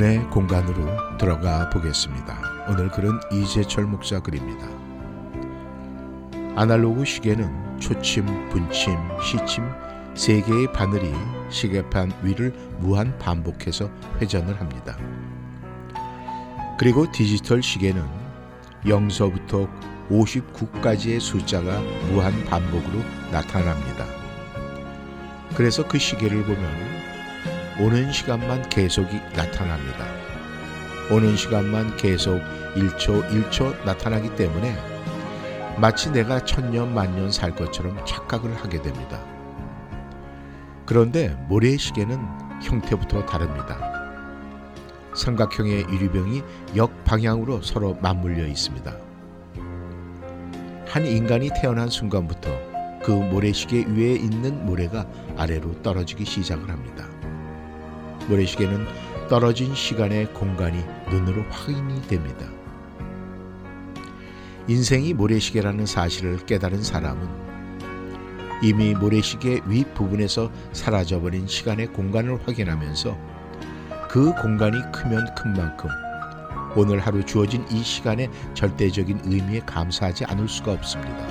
은혜 0.00 0.18
공간으로 0.30 0.86
들어가 1.18 1.68
보겠습니다. 1.68 2.40
오늘 2.70 2.88
글은 2.88 3.20
이재철 3.30 3.84
목사 3.84 4.18
글입니다. 4.18 4.66
아날로그 6.56 7.04
시계는 7.04 7.78
초침, 7.78 8.24
분침, 8.48 8.96
시침 9.22 9.62
세 10.14 10.40
개의 10.40 10.72
바늘이 10.72 11.12
시계판 11.50 12.12
위를 12.22 12.50
무한 12.78 13.18
반복해서 13.18 13.90
회전을 14.22 14.58
합니다. 14.58 14.96
그리고 16.78 17.12
디지털 17.12 17.62
시계는 17.62 18.02
0서부터 18.84 19.68
59까지의 20.08 21.20
숫자가 21.20 21.78
무한 22.10 22.42
반복으로 22.46 23.00
나타납니다. 23.30 24.06
그래서 25.54 25.86
그 25.86 25.98
시계를 25.98 26.42
보면 26.44 27.09
오는 27.80 28.12
시간만 28.12 28.68
계속이 28.68 29.16
나타납니다. 29.34 30.04
오는 31.10 31.34
시간만 31.34 31.96
계속 31.96 32.38
1초 32.74 33.26
1초 33.30 33.84
나타나기 33.86 34.36
때문에 34.36 34.76
마치 35.78 36.10
내가 36.10 36.44
천년 36.44 36.92
만년 36.92 37.30
살 37.30 37.54
것처럼 37.54 37.96
착각을 38.04 38.54
하게 38.54 38.82
됩니다. 38.82 39.24
그런데 40.84 41.34
모래시계는 41.48 42.18
형태부터 42.62 43.24
다릅니다. 43.24 43.78
삼각형의 45.14 45.84
유리병이 45.84 46.42
역방향으로 46.76 47.62
서로 47.62 47.96
맞물려 48.02 48.46
있습니다. 48.46 48.94
한 50.86 51.06
인간이 51.06 51.48
태어난 51.58 51.88
순간부터 51.88 52.50
그 53.02 53.10
모래시계 53.10 53.86
위에 53.88 54.16
있는 54.16 54.66
모래가 54.66 55.06
아래로 55.38 55.80
떨어지기 55.80 56.26
시작을 56.26 56.68
합니다. 56.68 57.19
모래시계는 58.30 58.86
떨어진 59.28 59.74
시간의 59.74 60.32
공간이 60.32 60.82
눈으로 61.10 61.42
확인이 61.50 62.00
됩니다. 62.08 62.46
인생이 64.68 65.14
모래시계라는 65.14 65.84
사실을 65.84 66.38
깨달은 66.46 66.82
사람은 66.82 67.28
이미 68.62 68.94
모래시계 68.94 69.62
윗부분에서 69.66 70.50
사라져버린 70.72 71.46
시간의 71.46 71.88
공간을 71.88 72.46
확인하면서 72.46 73.16
그 74.08 74.32
공간이 74.34 74.80
크면 74.92 75.34
큰 75.34 75.52
만큼 75.54 75.88
오늘 76.76 77.00
하루 77.00 77.24
주어진 77.24 77.64
이 77.70 77.82
시간의 77.82 78.30
절대적인 78.54 79.22
의미에 79.24 79.60
감사하지 79.60 80.24
않을 80.26 80.48
수가 80.48 80.72
없습니다. 80.72 81.26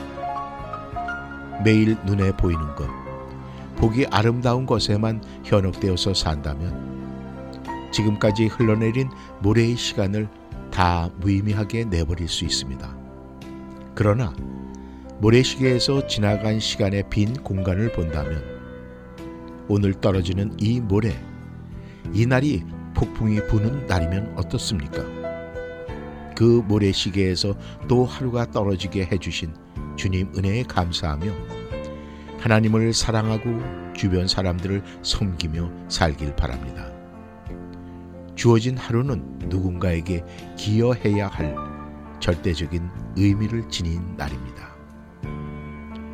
매일 1.64 1.98
눈에 2.06 2.32
보이는 2.34 2.76
것, 2.76 2.88
보기 3.80 4.06
아름다운 4.08 4.66
것에만 4.66 5.24
현혹되어서 5.44 6.14
산다면 6.14 7.90
지금까지 7.92 8.48
흘러내린 8.48 9.10
모래의 9.42 9.76
시간을 9.76 10.28
다 10.70 11.10
무의미하게 11.18 11.86
내버릴 11.86 12.28
수 12.28 12.46
있습니다. 12.46 12.98
그러나 13.96 14.34
모래시계에서 15.20 16.08
지나간 16.08 16.60
시간의 16.60 17.10
빈 17.10 17.34
공간을 17.34 17.92
본다면 17.92 18.44
오늘 19.68 19.94
떨어지는 19.94 20.56
이 20.60 20.80
모래, 20.80 21.14
이 22.14 22.26
날이 22.26 22.64
폭풍이 22.96 23.46
부는 23.48 23.88
날이면 23.88 24.34
어떻습니까? 24.38 25.04
그 26.36 26.64
모래시계에서 26.68 27.56
또 27.88 28.06
하루가 28.06 28.46
떨어지게 28.50 29.10
해주신 29.12 29.54
주님 29.96 30.32
은혜에 30.38 30.64
감사하며 30.64 31.59
하나님을 32.40 32.94
사랑하고 32.94 33.94
주변 33.94 34.28
사람들을 34.28 34.82
섬기며 35.04 35.72
살길 35.90 36.36
바랍니다. 36.36 36.90
주어진 38.36 38.78
하루는 38.78 39.40
누군가에게 39.50 40.24
기여해야 40.58 41.28
할 41.28 41.54
절대적인 42.20 42.90
의미를 43.18 43.68
지닌 43.70 44.16
날입니다. 44.16 44.70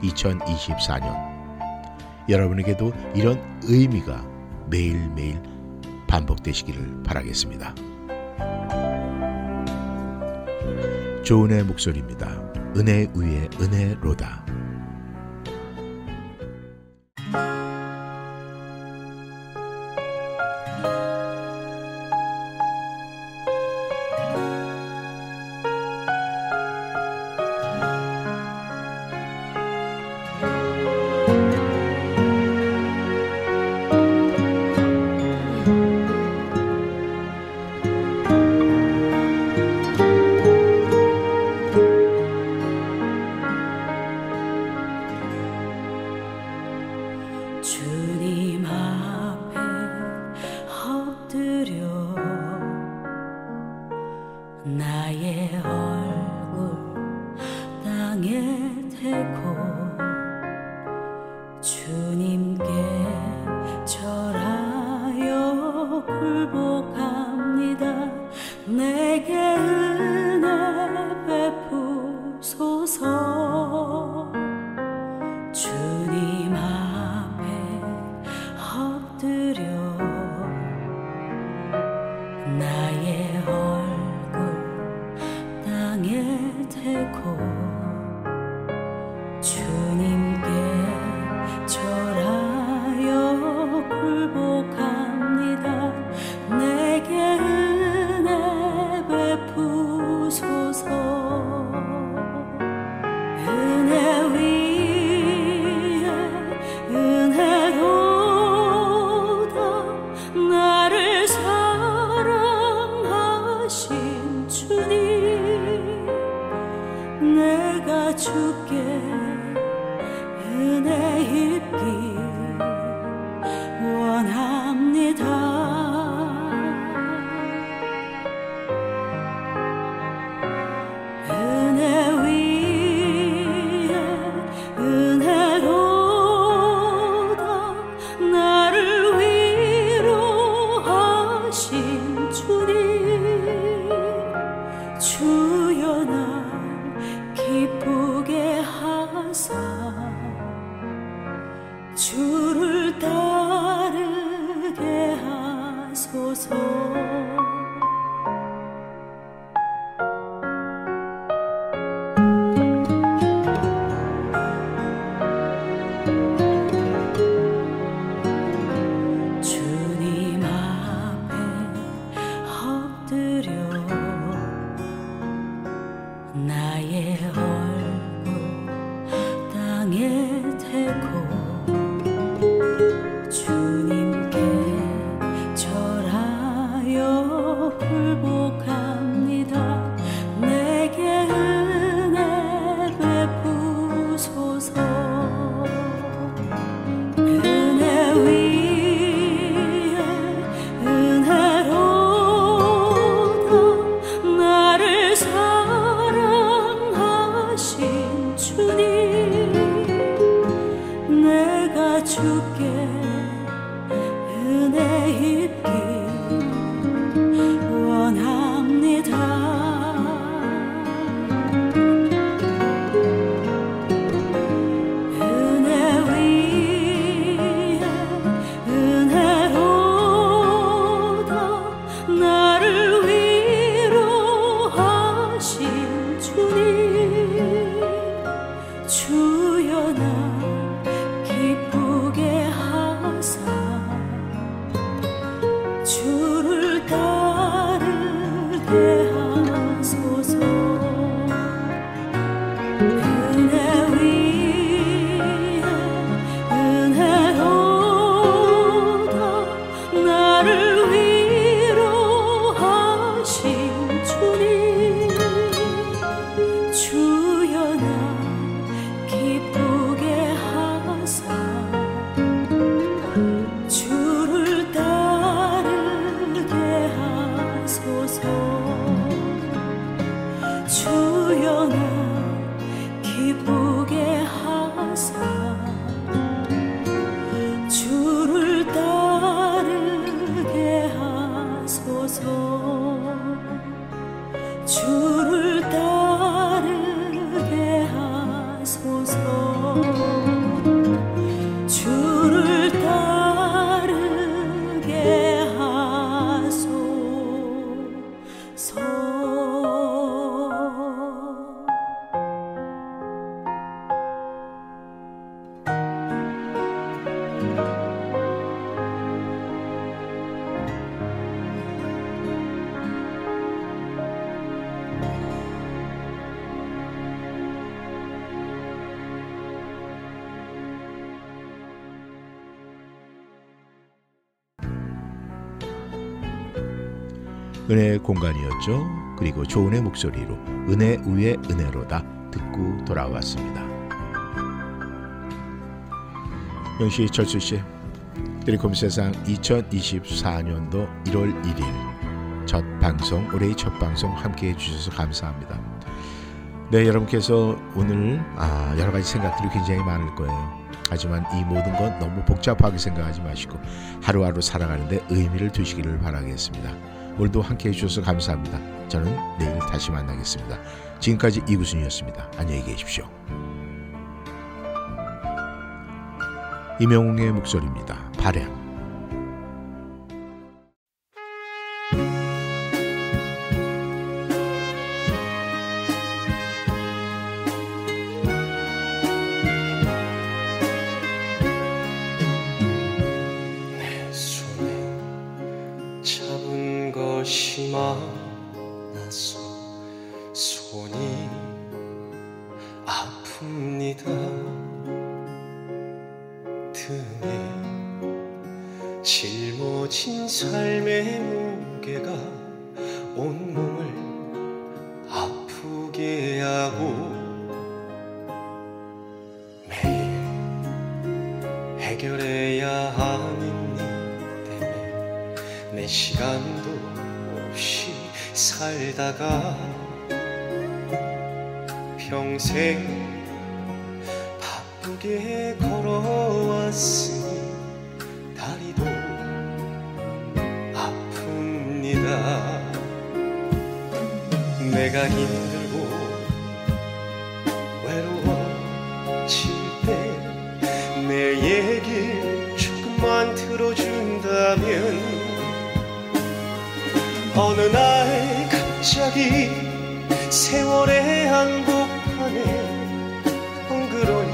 2024년 0.02 1.36
여러분에게도 2.28 2.92
이런 3.16 3.40
의미가 3.64 4.26
매일매일 4.70 5.42
반복되시기를 6.08 7.04
바라겠습니다. 7.04 7.76
조은의 11.24 11.64
목소리입니다. 11.64 12.28
은혜 12.76 13.08
위에 13.16 13.50
은혜로다. 13.60 14.45
공간이었죠. 338.06 339.16
그리고 339.18 339.43
조은의 339.45 339.82
목소리로 339.82 340.36
은혜 340.70 340.97
위에 341.06 341.36
은혜로다 341.49 342.03
듣고 342.32 342.86
돌아왔습니다. 342.86 343.64
영시 346.80 347.08
철수 347.10 347.39
씨, 347.39 347.62
드리콤 348.45 348.74
세상 348.74 349.12
2024년도 349.24 351.03
1월 351.06 351.43
1일 351.43 352.45
첫 352.45 352.64
방송 352.80 353.28
올해의 353.34 353.56
첫 353.56 353.78
방송 353.80 354.12
함께 354.12 354.49
해 354.49 354.58
주셔서 354.58 354.91
감사합니다. 354.91 355.60
네 356.72 356.86
여러분께서 356.86 357.58
오늘 357.76 358.24
아, 358.36 358.76
여러 358.78 358.91
가지 358.91 359.10
생각들이 359.10 359.49
굉장히 359.49 359.84
많을 359.84 360.14
거예요. 360.16 360.66
하지만 360.89 361.24
이 361.34 361.43
모든 361.43 361.76
건 361.78 361.97
너무 361.99 362.24
복잡하게 362.26 362.78
생각하지 362.78 363.22
마시고 363.22 363.58
하루하루 364.03 364.41
살아가는데 364.41 365.03
의미를 365.10 365.51
두시기를 365.51 365.99
바라겠습니다. 365.99 366.95
오늘도 367.18 367.41
함께 367.41 367.70
해주셔서 367.70 368.01
감사합니다. 368.01 368.59
저는 368.89 369.16
내일 369.39 369.57
다시 369.59 369.89
만나겠습니다. 369.91 370.59
지금까지 370.99 371.41
이구순이었습니다. 371.47 372.32
안녕히 372.38 372.63
계십시오. 372.63 373.09
이명웅의 376.80 377.32
목소리입니다. 377.32 378.11
바램. 378.20 378.64
어느 457.38 457.62
날 457.62 458.50
갑자기 458.50 459.52
세월의 460.30 461.28
한복판에 461.28 462.44
덩그러니 463.68 464.34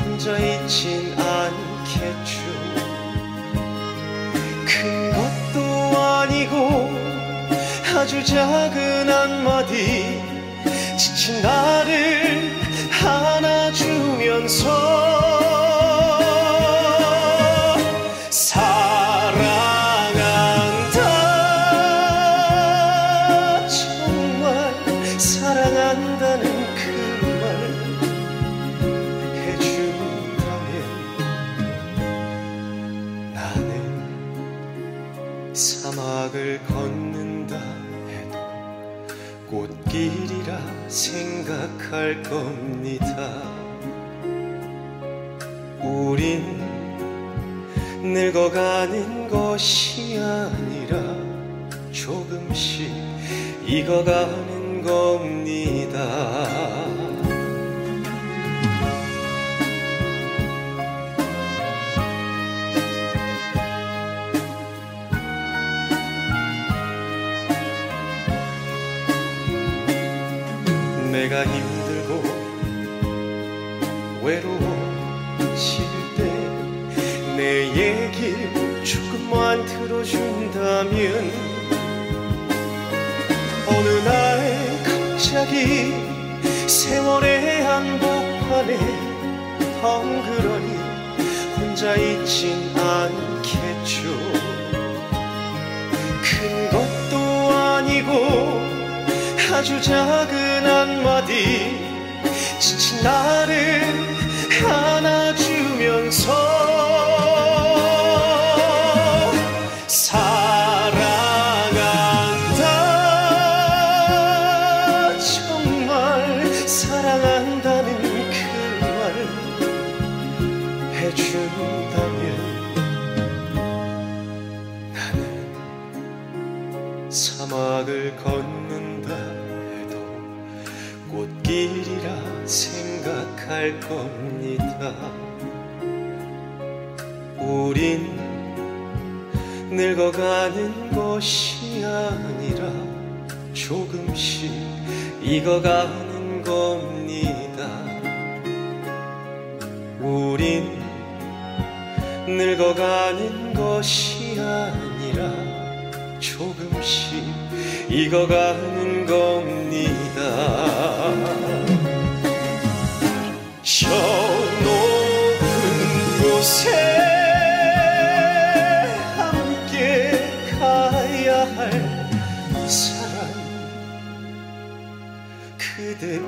혼자 0.00 0.38
있진 0.38 1.14
않겠죠. 1.18 2.40
큰 4.66 5.10
것도 5.12 5.98
아니고 5.98 6.90
아주 7.96 8.22
작은 8.24 9.08
한마디. 9.08 10.20
지친 10.98 11.40
나를 11.40 12.52
안아주면서 13.04 14.60
생각할 41.92 42.22
겁니다. 42.22 43.42
우린 45.82 46.58
늙어가는 48.02 49.28
것이 49.28 50.18
아니라 50.18 51.14
조금씩 51.92 52.90
익어가는 53.66 54.82
겁니다. 54.82 56.71
들어준다면 80.02 81.32
어느 83.68 83.88
날 84.04 84.82
갑자기 84.82 85.94
세월의 86.66 87.62
한복판에 87.62 88.78
덩그러니 89.80 90.76
혼자 91.56 91.94
있진 91.94 92.74
않겠죠. 92.76 94.08
큰 96.22 96.70
것도 96.70 97.16
아니고 97.52 98.10
아주 99.52 99.80
작은 99.80 100.66
한마디 100.66 101.78
지친 102.58 103.02
나를 103.04 103.82
안아주면서 104.66 106.61
생각할 133.62 133.78
겁니다. 133.80 134.92
우린 137.38 138.18
늙어가는 139.70 140.90
것이 140.90 141.84
아니라 141.84 142.72
조금씩 143.52 144.50
익어가는 145.22 146.42
겁니다. 146.42 147.68
우린 150.00 150.82
늙어가는 152.26 153.54
것이 153.54 154.40
아니라 154.40 155.32
조금씩 156.18 157.22
익어가는 157.88 159.06
겁니다. 159.06 160.22
저 163.82 163.88
높은 164.62 165.42
곳에 166.22 166.70
함께 169.16 170.12
가야 170.52 171.44
할 171.56 171.72
사람 172.68 173.26
그대 175.58 176.20